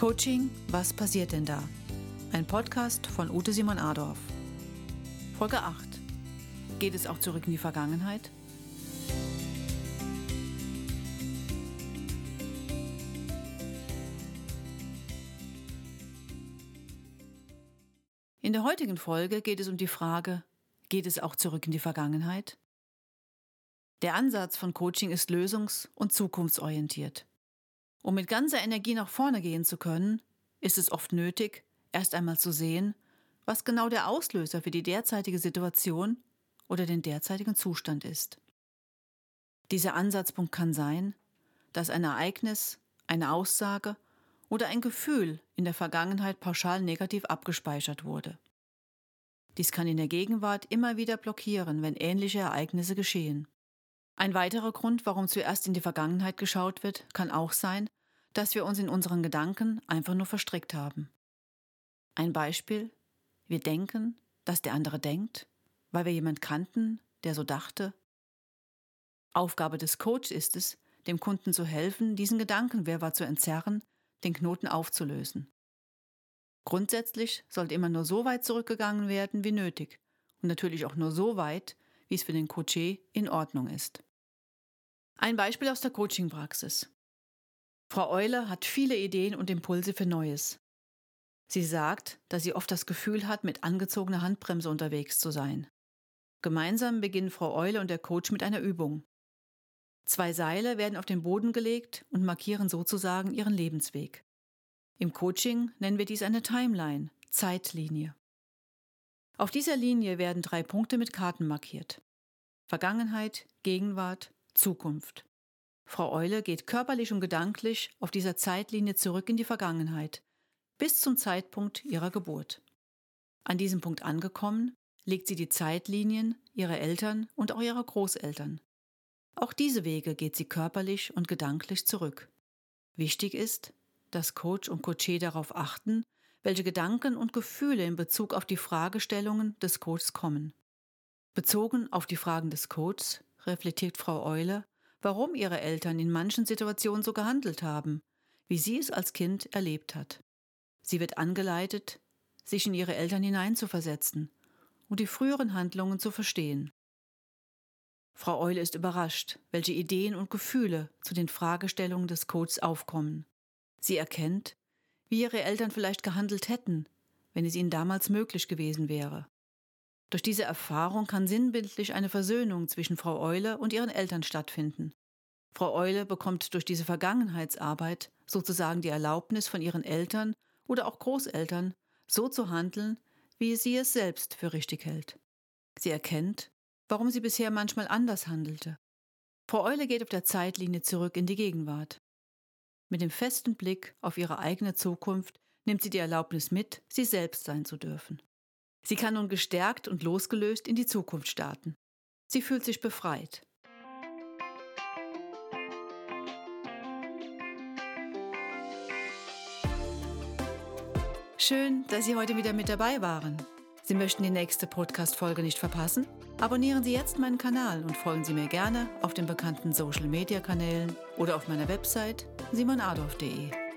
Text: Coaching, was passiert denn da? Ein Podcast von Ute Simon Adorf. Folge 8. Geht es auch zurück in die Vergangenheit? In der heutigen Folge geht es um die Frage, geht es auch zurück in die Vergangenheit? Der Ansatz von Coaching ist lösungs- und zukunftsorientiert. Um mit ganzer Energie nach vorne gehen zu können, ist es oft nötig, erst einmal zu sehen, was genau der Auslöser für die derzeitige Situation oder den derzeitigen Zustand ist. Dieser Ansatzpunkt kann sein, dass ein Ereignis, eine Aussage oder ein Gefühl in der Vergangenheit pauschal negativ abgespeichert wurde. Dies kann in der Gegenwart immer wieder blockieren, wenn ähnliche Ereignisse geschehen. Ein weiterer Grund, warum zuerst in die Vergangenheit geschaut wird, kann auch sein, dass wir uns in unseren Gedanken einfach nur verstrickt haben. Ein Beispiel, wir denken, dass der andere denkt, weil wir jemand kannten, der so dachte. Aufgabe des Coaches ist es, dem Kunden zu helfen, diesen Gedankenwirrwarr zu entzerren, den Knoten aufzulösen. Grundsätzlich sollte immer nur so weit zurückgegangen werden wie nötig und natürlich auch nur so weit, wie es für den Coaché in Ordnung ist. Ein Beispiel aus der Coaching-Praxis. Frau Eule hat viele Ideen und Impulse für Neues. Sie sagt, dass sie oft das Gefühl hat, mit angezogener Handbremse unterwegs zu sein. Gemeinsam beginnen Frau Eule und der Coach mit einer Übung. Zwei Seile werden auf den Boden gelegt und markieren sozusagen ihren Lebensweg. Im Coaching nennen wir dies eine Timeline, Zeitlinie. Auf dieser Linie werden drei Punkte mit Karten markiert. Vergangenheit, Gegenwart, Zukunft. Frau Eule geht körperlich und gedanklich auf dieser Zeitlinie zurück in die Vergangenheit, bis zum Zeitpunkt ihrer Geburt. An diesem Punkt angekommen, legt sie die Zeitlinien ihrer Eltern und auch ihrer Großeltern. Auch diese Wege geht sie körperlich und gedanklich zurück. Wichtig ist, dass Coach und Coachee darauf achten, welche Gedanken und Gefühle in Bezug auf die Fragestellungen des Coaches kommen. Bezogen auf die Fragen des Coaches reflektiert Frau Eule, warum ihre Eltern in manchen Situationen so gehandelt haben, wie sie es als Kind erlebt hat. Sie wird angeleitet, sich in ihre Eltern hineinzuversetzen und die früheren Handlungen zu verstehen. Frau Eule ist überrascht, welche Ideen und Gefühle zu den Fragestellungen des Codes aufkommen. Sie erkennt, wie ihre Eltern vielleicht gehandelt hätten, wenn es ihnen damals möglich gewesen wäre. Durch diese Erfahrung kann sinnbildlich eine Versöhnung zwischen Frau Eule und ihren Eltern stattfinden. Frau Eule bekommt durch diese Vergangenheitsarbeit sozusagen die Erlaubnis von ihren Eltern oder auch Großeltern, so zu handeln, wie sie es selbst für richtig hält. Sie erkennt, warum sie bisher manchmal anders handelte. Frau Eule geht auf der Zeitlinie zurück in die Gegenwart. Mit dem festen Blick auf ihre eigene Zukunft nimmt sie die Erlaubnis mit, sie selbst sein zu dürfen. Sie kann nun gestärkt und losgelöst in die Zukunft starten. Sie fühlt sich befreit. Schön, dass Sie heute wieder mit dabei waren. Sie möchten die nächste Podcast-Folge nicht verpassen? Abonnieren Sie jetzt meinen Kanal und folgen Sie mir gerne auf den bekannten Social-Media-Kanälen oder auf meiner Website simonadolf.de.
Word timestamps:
Coaching, 0.00 0.50
was 0.68 0.94
passiert 0.94 1.32
denn 1.32 1.44
da? 1.44 1.62
Ein 2.32 2.46
Podcast 2.46 3.06
von 3.06 3.30
Ute 3.30 3.52
Simon 3.52 3.78
Adorf. 3.78 4.16
Folge 5.36 5.58
8. 5.58 5.76
Geht 6.78 6.94
es 6.94 7.06
auch 7.06 7.18
zurück 7.18 7.42
in 7.44 7.52
die 7.52 7.58
Vergangenheit? 7.58 8.30
In 18.40 18.54
der 18.54 18.64
heutigen 18.64 18.96
Folge 18.96 19.42
geht 19.42 19.60
es 19.60 19.68
um 19.68 19.76
die 19.76 19.86
Frage, 19.86 20.42
geht 20.88 21.04
es 21.04 21.18
auch 21.18 21.36
zurück 21.36 21.66
in 21.66 21.72
die 21.72 21.78
Vergangenheit? 21.78 22.56
Der 24.00 24.14
Ansatz 24.14 24.56
von 24.56 24.72
Coaching 24.72 25.10
ist 25.10 25.28
lösungs- 25.28 25.90
und 25.94 26.14
zukunftsorientiert. 26.14 27.26
Um 28.02 28.14
mit 28.14 28.28
ganzer 28.28 28.62
Energie 28.62 28.94
nach 28.94 29.08
vorne 29.08 29.40
gehen 29.40 29.64
zu 29.64 29.76
können, 29.76 30.22
ist 30.60 30.78
es 30.78 30.90
oft 30.90 31.12
nötig, 31.12 31.64
erst 31.92 32.14
einmal 32.14 32.38
zu 32.38 32.52
sehen, 32.52 32.94
was 33.44 33.64
genau 33.64 33.88
der 33.88 34.08
Auslöser 34.08 34.62
für 34.62 34.70
die 34.70 34.82
derzeitige 34.82 35.38
Situation 35.38 36.18
oder 36.68 36.86
den 36.86 37.02
derzeitigen 37.02 37.54
Zustand 37.54 38.04
ist. 38.04 38.38
Dieser 39.70 39.94
Ansatzpunkt 39.94 40.52
kann 40.52 40.72
sein, 40.72 41.14
dass 41.72 41.90
ein 41.90 42.04
Ereignis, 42.04 42.78
eine 43.06 43.32
Aussage 43.32 43.96
oder 44.48 44.68
ein 44.68 44.80
Gefühl 44.80 45.40
in 45.56 45.64
der 45.64 45.74
Vergangenheit 45.74 46.40
pauschal 46.40 46.82
negativ 46.82 47.24
abgespeichert 47.26 48.04
wurde. 48.04 48.38
Dies 49.58 49.72
kann 49.72 49.86
in 49.86 49.96
der 49.96 50.08
Gegenwart 50.08 50.66
immer 50.70 50.96
wieder 50.96 51.16
blockieren, 51.16 51.82
wenn 51.82 51.94
ähnliche 51.94 52.40
Ereignisse 52.40 52.94
geschehen. 52.94 53.46
Ein 54.20 54.34
weiterer 54.34 54.70
Grund, 54.70 55.06
warum 55.06 55.28
zuerst 55.28 55.66
in 55.66 55.72
die 55.72 55.80
Vergangenheit 55.80 56.36
geschaut 56.36 56.82
wird, 56.82 57.06
kann 57.14 57.30
auch 57.30 57.52
sein, 57.52 57.88
dass 58.34 58.54
wir 58.54 58.66
uns 58.66 58.78
in 58.78 58.90
unseren 58.90 59.22
Gedanken 59.22 59.80
einfach 59.86 60.12
nur 60.12 60.26
verstrickt 60.26 60.74
haben. 60.74 61.08
Ein 62.14 62.34
Beispiel, 62.34 62.90
wir 63.46 63.60
denken, 63.60 64.18
dass 64.44 64.60
der 64.60 64.74
andere 64.74 64.98
denkt, 64.98 65.46
weil 65.90 66.04
wir 66.04 66.12
jemand 66.12 66.42
kannten, 66.42 67.00
der 67.24 67.34
so 67.34 67.44
dachte. 67.44 67.94
Aufgabe 69.32 69.78
des 69.78 69.96
Coaches 69.96 70.32
ist 70.32 70.54
es, 70.54 70.76
dem 71.06 71.18
Kunden 71.18 71.54
zu 71.54 71.64
helfen, 71.64 72.14
diesen 72.14 72.38
Gedankenwirrwarr 72.38 73.14
zu 73.14 73.24
entzerren, 73.24 73.82
den 74.22 74.34
Knoten 74.34 74.66
aufzulösen. 74.66 75.50
Grundsätzlich 76.66 77.42
sollte 77.48 77.72
immer 77.72 77.88
nur 77.88 78.04
so 78.04 78.26
weit 78.26 78.44
zurückgegangen 78.44 79.08
werden 79.08 79.44
wie 79.44 79.52
nötig 79.52 79.98
und 80.42 80.48
natürlich 80.50 80.84
auch 80.84 80.94
nur 80.94 81.10
so 81.10 81.38
weit, 81.38 81.74
wie 82.08 82.16
es 82.16 82.22
für 82.22 82.34
den 82.34 82.48
Coaché 82.48 83.00
in 83.14 83.26
Ordnung 83.26 83.66
ist. 83.66 84.04
Ein 85.22 85.36
Beispiel 85.36 85.68
aus 85.68 85.82
der 85.82 85.90
Coaching-Praxis. 85.90 86.90
Frau 87.92 88.10
Eule 88.10 88.48
hat 88.48 88.64
viele 88.64 88.96
Ideen 88.96 89.34
und 89.34 89.50
Impulse 89.50 89.92
für 89.92 90.06
Neues. 90.06 90.58
Sie 91.46 91.62
sagt, 91.62 92.18
dass 92.30 92.42
sie 92.42 92.54
oft 92.54 92.70
das 92.70 92.86
Gefühl 92.86 93.28
hat, 93.28 93.44
mit 93.44 93.62
angezogener 93.62 94.22
Handbremse 94.22 94.70
unterwegs 94.70 95.18
zu 95.18 95.30
sein. 95.30 95.66
Gemeinsam 96.40 97.02
beginnen 97.02 97.28
Frau 97.28 97.54
Eule 97.54 97.82
und 97.82 97.90
der 97.90 97.98
Coach 97.98 98.30
mit 98.30 98.42
einer 98.42 98.60
Übung. 98.60 99.04
Zwei 100.06 100.32
Seile 100.32 100.78
werden 100.78 100.96
auf 100.96 101.04
den 101.04 101.22
Boden 101.22 101.52
gelegt 101.52 102.06
und 102.08 102.24
markieren 102.24 102.70
sozusagen 102.70 103.34
ihren 103.34 103.52
Lebensweg. 103.52 104.24
Im 104.96 105.12
Coaching 105.12 105.70
nennen 105.80 105.98
wir 105.98 106.06
dies 106.06 106.22
eine 106.22 106.40
Timeline, 106.40 107.10
Zeitlinie. 107.28 108.16
Auf 109.36 109.50
dieser 109.50 109.76
Linie 109.76 110.16
werden 110.16 110.40
drei 110.40 110.62
Punkte 110.62 110.96
mit 110.96 111.12
Karten 111.12 111.46
markiert. 111.46 112.00
Vergangenheit, 112.64 113.46
Gegenwart, 113.62 114.32
Zukunft. 114.54 115.24
Frau 115.84 116.12
Eule 116.12 116.42
geht 116.42 116.66
körperlich 116.66 117.12
und 117.12 117.20
gedanklich 117.20 117.90
auf 117.98 118.10
dieser 118.10 118.36
Zeitlinie 118.36 118.94
zurück 118.94 119.28
in 119.28 119.36
die 119.36 119.44
Vergangenheit, 119.44 120.22
bis 120.78 121.00
zum 121.00 121.16
Zeitpunkt 121.16 121.84
ihrer 121.84 122.10
Geburt. 122.10 122.62
An 123.44 123.58
diesem 123.58 123.80
Punkt 123.80 124.02
angekommen, 124.02 124.76
legt 125.04 125.26
sie 125.26 125.34
die 125.34 125.48
Zeitlinien 125.48 126.36
ihrer 126.52 126.78
Eltern 126.78 127.28
und 127.34 127.52
auch 127.52 127.60
ihrer 127.60 127.82
Großeltern. 127.82 128.60
Auch 129.34 129.52
diese 129.52 129.84
Wege 129.84 130.14
geht 130.14 130.36
sie 130.36 130.44
körperlich 130.44 131.16
und 131.16 131.26
gedanklich 131.26 131.86
zurück. 131.86 132.30
Wichtig 132.96 133.34
ist, 133.34 133.72
dass 134.10 134.34
Coach 134.34 134.68
und 134.68 134.82
Coachee 134.82 135.18
darauf 135.18 135.56
achten, 135.56 136.04
welche 136.42 136.64
Gedanken 136.64 137.16
und 137.16 137.32
Gefühle 137.32 137.84
in 137.84 137.96
Bezug 137.96 138.34
auf 138.34 138.44
die 138.44 138.56
Fragestellungen 138.56 139.58
des 139.60 139.80
Coaches 139.80 140.12
kommen. 140.12 140.52
Bezogen 141.34 141.92
auf 141.92 142.06
die 142.06 142.16
Fragen 142.16 142.50
des 142.50 142.68
Coaches 142.68 143.24
reflektiert 143.46 143.96
Frau 143.96 144.24
Eule, 144.24 144.64
warum 145.02 145.34
ihre 145.34 145.60
Eltern 145.60 145.98
in 145.98 146.10
manchen 146.10 146.46
Situationen 146.46 147.02
so 147.02 147.12
gehandelt 147.12 147.62
haben, 147.62 148.02
wie 148.48 148.58
sie 148.58 148.78
es 148.78 148.90
als 148.90 149.12
Kind 149.12 149.52
erlebt 149.54 149.94
hat. 149.94 150.22
Sie 150.82 151.00
wird 151.00 151.18
angeleitet, 151.18 152.00
sich 152.44 152.66
in 152.66 152.74
ihre 152.74 152.94
Eltern 152.94 153.22
hineinzuversetzen 153.22 154.30
und 154.88 155.00
die 155.00 155.06
früheren 155.06 155.54
Handlungen 155.54 155.98
zu 155.98 156.10
verstehen. 156.10 156.72
Frau 158.12 158.40
Eule 158.40 158.60
ist 158.60 158.74
überrascht, 158.74 159.38
welche 159.50 159.72
Ideen 159.72 160.14
und 160.14 160.30
Gefühle 160.30 160.90
zu 161.00 161.14
den 161.14 161.28
Fragestellungen 161.28 162.08
des 162.08 162.26
Codes 162.26 162.58
aufkommen. 162.58 163.24
Sie 163.78 163.96
erkennt, 163.96 164.56
wie 165.08 165.22
ihre 165.22 165.42
Eltern 165.42 165.70
vielleicht 165.70 166.02
gehandelt 166.02 166.48
hätten, 166.48 166.86
wenn 167.32 167.46
es 167.46 167.54
ihnen 167.54 167.70
damals 167.70 168.10
möglich 168.10 168.48
gewesen 168.48 168.88
wäre. 168.88 169.26
Durch 170.10 170.22
diese 170.22 170.42
Erfahrung 170.42 171.06
kann 171.06 171.28
sinnbildlich 171.28 171.94
eine 171.94 172.08
Versöhnung 172.08 172.66
zwischen 172.66 172.96
Frau 172.96 173.20
Eule 173.20 173.58
und 173.58 173.72
ihren 173.72 173.88
Eltern 173.88 174.24
stattfinden. 174.24 174.92
Frau 175.54 175.74
Eule 175.74 176.04
bekommt 176.04 176.52
durch 176.54 176.64
diese 176.64 176.84
Vergangenheitsarbeit 176.84 178.10
sozusagen 178.26 178.82
die 178.82 178.88
Erlaubnis 178.88 179.48
von 179.48 179.62
ihren 179.62 179.84
Eltern 179.84 180.34
oder 180.66 180.86
auch 180.86 180.98
Großeltern, 180.98 181.74
so 182.06 182.28
zu 182.28 182.50
handeln, 182.50 182.98
wie 183.38 183.56
sie 183.56 183.76
es 183.76 183.92
selbst 183.92 184.34
für 184.34 184.52
richtig 184.52 184.84
hält. 184.84 185.18
Sie 185.78 185.90
erkennt, 185.90 186.50
warum 186.88 187.10
sie 187.10 187.20
bisher 187.20 187.50
manchmal 187.50 187.88
anders 187.88 188.26
handelte. 188.26 188.78
Frau 189.48 189.64
Eule 189.64 189.86
geht 189.86 190.02
auf 190.02 190.08
der 190.08 190.24
Zeitlinie 190.24 190.82
zurück 190.82 191.16
in 191.16 191.26
die 191.26 191.36
Gegenwart. 191.36 192.00
Mit 192.88 193.00
dem 193.00 193.10
festen 193.10 193.54
Blick 193.54 193.94
auf 194.00 194.18
ihre 194.18 194.38
eigene 194.38 194.74
Zukunft 194.74 195.40
nimmt 195.64 195.82
sie 195.82 195.90
die 195.90 195.98
Erlaubnis 195.98 196.50
mit, 196.50 196.82
sie 196.88 197.04
selbst 197.04 197.44
sein 197.44 197.64
zu 197.64 197.76
dürfen. 197.76 198.20
Sie 198.82 198.96
kann 198.96 199.14
nun 199.14 199.28
gestärkt 199.28 199.88
und 199.88 200.02
losgelöst 200.02 200.66
in 200.66 200.74
die 200.74 200.86
Zukunft 200.86 201.28
starten. 201.28 201.76
Sie 202.26 202.42
fühlt 202.42 202.64
sich 202.64 202.80
befreit. 202.80 203.42
Schön, 211.36 211.84
dass 211.88 212.04
Sie 212.04 212.14
heute 212.14 212.36
wieder 212.36 212.52
mit 212.52 212.68
dabei 212.68 213.00
waren. 213.00 213.36
Sie 213.82 213.94
möchten 213.94 214.22
die 214.22 214.30
nächste 214.30 214.68
Podcast-Folge 214.68 215.42
nicht 215.42 215.58
verpassen? 215.58 216.06
Abonnieren 216.40 216.84
Sie 216.84 216.92
jetzt 216.92 217.18
meinen 217.18 217.38
Kanal 217.38 217.82
und 217.82 217.96
folgen 217.96 218.24
Sie 218.24 218.34
mir 218.34 218.46
gerne 218.46 218.88
auf 219.02 219.14
den 219.14 219.26
bekannten 219.26 219.72
Social-Media-Kanälen 219.72 220.96
oder 221.16 221.34
auf 221.34 221.48
meiner 221.48 221.66
Website 221.66 222.26
simonadolf.de. 222.52 223.69